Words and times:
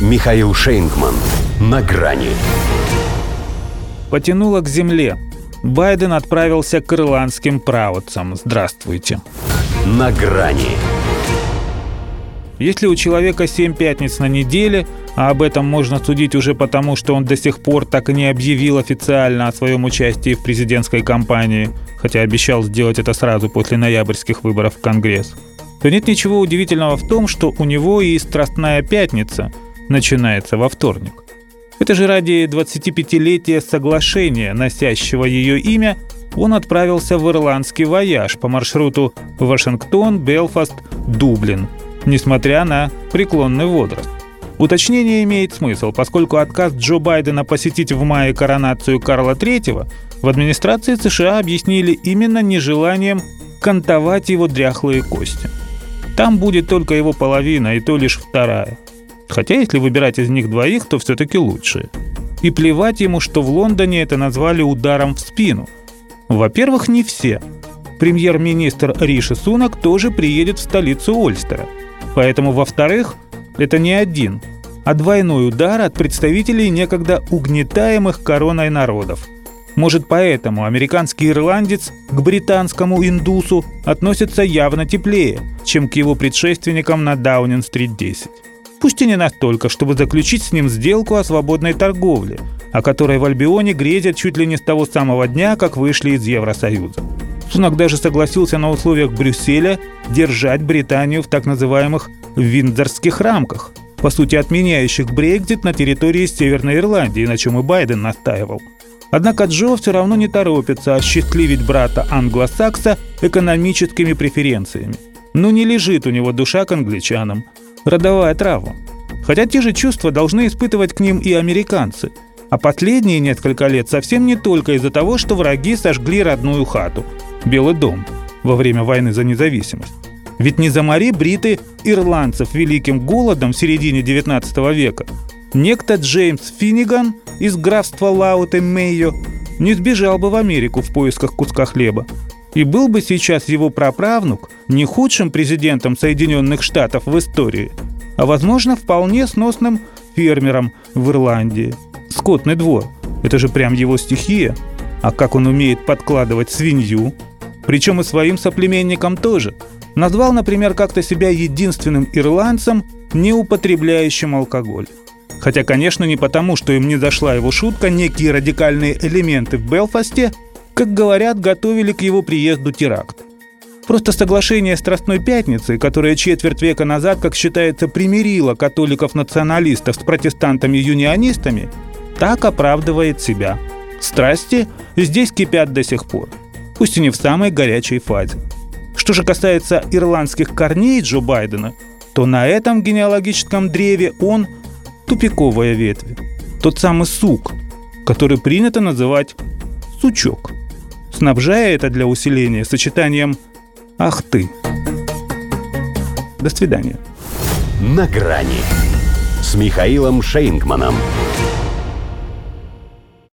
Михаил 0.00 0.54
Шейнгман. 0.54 1.14
На 1.60 1.82
грани. 1.82 2.30
Потянуло 4.08 4.62
к 4.62 4.68
земле. 4.68 5.18
Байден 5.62 6.14
отправился 6.14 6.80
к 6.80 6.90
ирландским 6.94 7.60
правоцам. 7.60 8.34
Здравствуйте. 8.34 9.20
На 9.84 10.10
грани. 10.10 10.70
Если 12.58 12.86
у 12.86 12.96
человека 12.96 13.46
7 13.46 13.74
пятниц 13.74 14.20
на 14.20 14.28
неделе, 14.28 14.86
а 15.16 15.28
об 15.28 15.42
этом 15.42 15.66
можно 15.66 16.02
судить 16.02 16.34
уже 16.34 16.54
потому, 16.54 16.96
что 16.96 17.14
он 17.14 17.26
до 17.26 17.36
сих 17.36 17.62
пор 17.62 17.84
так 17.84 18.08
и 18.08 18.14
не 18.14 18.30
объявил 18.30 18.78
официально 18.78 19.48
о 19.48 19.52
своем 19.52 19.84
участии 19.84 20.32
в 20.32 20.42
президентской 20.42 21.02
кампании, 21.02 21.68
хотя 21.98 22.20
обещал 22.20 22.62
сделать 22.62 22.98
это 22.98 23.12
сразу 23.12 23.50
после 23.50 23.76
ноябрьских 23.76 24.44
выборов 24.44 24.76
в 24.76 24.80
Конгресс, 24.80 25.34
то 25.82 25.90
нет 25.90 26.06
ничего 26.06 26.40
удивительного 26.40 26.96
в 26.96 27.06
том, 27.06 27.28
что 27.28 27.54
у 27.58 27.64
него 27.64 28.00
и 28.00 28.18
«Страстная 28.18 28.80
пятница» 28.80 29.52
начинается 29.90 30.56
во 30.56 30.70
вторник. 30.70 31.12
Это 31.78 31.94
же 31.94 32.06
ради 32.06 32.48
25-летия 32.50 33.60
соглашения, 33.60 34.54
носящего 34.54 35.26
ее 35.26 35.60
имя, 35.60 35.98
он 36.34 36.54
отправился 36.54 37.18
в 37.18 37.28
ирландский 37.30 37.84
вояж 37.84 38.38
по 38.38 38.48
маршруту 38.48 39.12
Вашингтон, 39.38 40.18
Белфаст, 40.18 40.74
Дублин– 41.06 41.68
несмотря 42.06 42.64
на 42.64 42.90
преклонный 43.12 43.66
возраст. 43.66 44.08
Уточнение 44.58 45.22
имеет 45.24 45.54
смысл, 45.54 45.92
поскольку 45.92 46.36
отказ 46.36 46.74
Джо 46.74 46.98
Байдена 46.98 47.44
посетить 47.44 47.92
в 47.92 48.02
мае 48.02 48.34
коронацию 48.34 49.00
Карла 49.00 49.32
III 49.32 49.90
в 50.20 50.28
администрации 50.28 50.96
США 50.96 51.38
объяснили 51.38 51.92
именно 51.92 52.42
нежеланием 52.42 53.22
кантовать 53.60 54.28
его 54.28 54.48
дряхлые 54.48 55.02
кости. 55.02 55.48
Там 56.16 56.38
будет 56.38 56.68
только 56.68 56.94
его 56.94 57.14
половина, 57.14 57.76
и 57.76 57.80
то 57.80 57.96
лишь 57.96 58.18
вторая. 58.18 58.78
Хотя 59.30 59.54
если 59.54 59.78
выбирать 59.78 60.18
из 60.18 60.28
них 60.28 60.50
двоих, 60.50 60.86
то 60.86 60.98
все-таки 60.98 61.38
лучшие. 61.38 61.88
И 62.42 62.50
плевать 62.50 63.00
ему, 63.00 63.20
что 63.20 63.42
в 63.42 63.50
Лондоне 63.50 64.02
это 64.02 64.16
назвали 64.16 64.62
ударом 64.62 65.14
в 65.14 65.20
спину. 65.20 65.68
Во-первых, 66.28 66.88
не 66.88 67.02
все. 67.02 67.40
Премьер-министр 67.98 68.94
Риши 68.98 69.34
Сунак 69.34 69.76
тоже 69.76 70.10
приедет 70.10 70.58
в 70.58 70.62
столицу 70.62 71.16
Ольстера– 71.16 71.66
Поэтому, 72.14 72.52
во-вторых, 72.52 73.14
это 73.56 73.78
не 73.78 73.92
один, 73.92 74.40
а 74.84 74.94
двойной 74.94 75.48
удар 75.48 75.80
от 75.80 75.94
представителей 75.94 76.70
некогда 76.70 77.22
угнетаемых 77.30 78.22
короной 78.22 78.70
народов. 78.70 79.26
Может, 79.76 80.08
поэтому 80.08 80.64
американский 80.64 81.28
ирландец 81.28 81.92
к 82.10 82.20
британскому 82.20 83.06
индусу 83.06 83.64
относится 83.84 84.42
явно 84.42 84.84
теплее, 84.84 85.40
чем 85.64 85.88
к 85.88 85.94
его 85.94 86.16
предшественникам 86.16 87.04
на 87.04 87.14
Даунинг-стрит 87.14 87.96
10. 87.96 88.28
Пусть 88.80 89.02
и 89.02 89.06
не 89.06 89.16
настолько, 89.16 89.68
чтобы 89.68 89.94
заключить 89.94 90.42
с 90.42 90.52
ним 90.52 90.70
сделку 90.70 91.16
о 91.16 91.24
свободной 91.24 91.74
торговле, 91.74 92.40
о 92.72 92.80
которой 92.80 93.18
в 93.18 93.24
Альбионе 93.24 93.74
грезят 93.74 94.16
чуть 94.16 94.38
ли 94.38 94.46
не 94.46 94.56
с 94.56 94.62
того 94.62 94.86
самого 94.86 95.28
дня, 95.28 95.56
как 95.56 95.76
вышли 95.76 96.12
из 96.12 96.26
Евросоюза. 96.26 97.02
Сунак 97.52 97.76
даже 97.76 97.98
согласился 97.98 98.56
на 98.56 98.70
условиях 98.70 99.12
Брюсселя 99.12 99.78
держать 100.08 100.62
Британию 100.62 101.22
в 101.22 101.26
так 101.26 101.44
называемых 101.44 102.08
«виндзорских 102.36 103.20
рамках», 103.20 103.72
по 103.98 104.08
сути 104.08 104.36
отменяющих 104.36 105.12
Брекзит 105.12 105.62
на 105.62 105.74
территории 105.74 106.24
Северной 106.24 106.78
Ирландии, 106.78 107.26
на 107.26 107.36
чем 107.36 107.58
и 107.58 107.62
Байден 107.62 108.00
настаивал. 108.00 108.62
Однако 109.10 109.44
Джо 109.44 109.76
все 109.76 109.92
равно 109.92 110.16
не 110.16 110.28
торопится 110.28 110.94
осчастливить 110.94 111.66
брата 111.66 112.06
англосакса 112.10 112.96
экономическими 113.20 114.14
преференциями. 114.14 114.94
Ну 115.34 115.50
не 115.50 115.64
лежит 115.64 116.06
у 116.06 116.10
него 116.10 116.32
душа 116.32 116.64
к 116.64 116.72
англичанам. 116.72 117.44
Родовая 117.84 118.34
травма. 118.34 118.76
Хотя 119.24 119.46
те 119.46 119.60
же 119.60 119.72
чувства 119.72 120.10
должны 120.10 120.46
испытывать 120.46 120.92
к 120.92 121.00
ним 121.00 121.18
и 121.18 121.32
американцы. 121.32 122.10
А 122.50 122.58
последние 122.58 123.20
несколько 123.20 123.66
лет 123.68 123.88
совсем 123.88 124.26
не 124.26 124.36
только 124.36 124.72
из-за 124.72 124.90
того, 124.90 125.18
что 125.18 125.36
враги 125.36 125.76
сожгли 125.76 126.22
родную 126.22 126.64
хату– 126.64 127.04
Белый 127.44 127.74
дом 127.74 128.04
во 128.42 128.56
время 128.56 128.84
войны 128.84 129.12
за 129.12 129.24
независимость. 129.24 129.94
Ведь 130.38 130.58
не 130.58 130.70
замори 130.70 131.12
бриты 131.12 131.58
ирландцев 131.84 132.54
великим 132.54 133.00
голодом 133.00 133.52
в 133.52 133.56
середине 133.56 134.02
19 134.02 134.56
века. 134.74 135.06
Некто 135.52 135.96
Джеймс 135.96 136.52
Финниган 136.58 137.14
из 137.38 137.56
графства 137.56 138.06
Лаут 138.06 138.54
и 138.54 138.60
Мейо 138.60 139.12
не 139.58 139.74
сбежал 139.74 140.18
бы 140.18 140.30
в 140.30 140.36
Америку 140.36 140.80
в 140.80 140.92
поисках 140.92 141.34
куска 141.34 141.66
хлеба. 141.66 142.06
И 142.54 142.64
был 142.64 142.88
бы 142.88 143.00
сейчас 143.00 143.48
его 143.48 143.70
праправнук 143.70 144.50
не 144.70 144.84
худшим 144.84 145.30
президентом 145.30 145.96
Соединенных 145.96 146.62
Штатов 146.62 147.06
в 147.06 147.18
истории, 147.18 147.70
а, 148.16 148.26
возможно, 148.26 148.76
вполне 148.76 149.26
сносным 149.26 149.80
фермером 150.16 150.72
в 150.94 151.10
Ирландии. 151.10 151.74
Скотный 152.08 152.56
двор– 152.56 152.86
это 153.22 153.38
же 153.38 153.48
прям 153.48 153.74
его 153.74 153.96
стихия. 153.96 154.56
А 155.02 155.12
как 155.12 155.34
он 155.34 155.46
умеет 155.46 155.86
подкладывать 155.86 156.50
свинью– 156.50 157.14
причем 157.70 158.00
и 158.00 158.04
своим 158.04 158.38
соплеменникам 158.38 159.16
тоже. 159.16 159.54
Назвал, 159.94 160.32
например, 160.32 160.74
как-то 160.74 161.02
себя 161.02 161.28
единственным 161.28 162.08
ирландцем, 162.12 162.84
не 163.12 163.32
употребляющим 163.32 164.34
алкоголь. 164.34 164.86
Хотя, 165.40 165.62
конечно, 165.64 166.02
не 166.04 166.16
потому, 166.16 166.56
что 166.56 166.72
им 166.72 166.88
не 166.88 166.96
зашла 166.96 167.34
его 167.34 167.50
шутка, 167.50 167.88
некие 167.90 168.32
радикальные 168.32 168.98
элементы 169.06 169.56
в 169.56 169.70
Белфасте, 169.70 170.32
как 170.74 170.92
говорят, 170.94 171.40
готовили 171.40 171.92
к 171.92 172.02
его 172.02 172.22
приезду 172.22 172.72
теракт. 172.72 173.18
Просто 173.90 174.12
соглашение 174.12 174.76
Страстной 174.76 175.18
Пятницы, 175.18 175.76
которое 175.76 176.14
четверть 176.14 176.62
века 176.62 176.84
назад, 176.84 177.18
как 177.18 177.34
считается, 177.34 177.88
примирило 177.88 178.54
католиков-националистов 178.54 179.96
с 179.96 179.98
протестантами-юнионистами, 179.98 181.68
так 182.16 182.44
оправдывает 182.44 183.20
себя. 183.20 183.58
Страсти 184.00 184.68
здесь 184.94 185.32
кипят 185.32 185.72
до 185.72 185.82
сих 185.82 186.04
пор 186.04 186.28
пусть 186.76 186.98
и 186.98 187.00
не 187.00 187.10
в 187.10 187.16
самой 187.16 187.50
горячей 187.50 187.98
фазе. 187.98 188.38
Что 188.94 189.12
же 189.12 189.24
касается 189.24 189.82
ирландских 189.90 190.54
корней 190.54 191.00
Джо 191.00 191.18
Байдена, 191.18 191.74
то 192.14 192.26
на 192.26 192.46
этом 192.46 192.84
генеалогическом 192.84 193.70
древе 193.70 194.12
он 194.20 194.46
тупиковая 195.08 195.72
ветвь. 195.72 196.16
Тот 196.62 196.78
самый 196.78 197.06
сук, 197.06 197.54
который 198.06 198.38
принято 198.38 198.80
называть 198.80 199.34
сучок, 200.00 200.52
снабжая 201.12 201.74
это 201.74 201.90
для 201.90 202.06
усиления 202.06 202.64
сочетанием 202.64 203.36
«ах 204.00 204.22
ты». 204.22 204.50
До 206.38 206.48
свидания. 206.48 206.96
На 207.82 208.06
грани 208.06 208.62
с 209.42 209.54
Михаилом 209.54 210.22
Шейнгманом. 210.22 210.94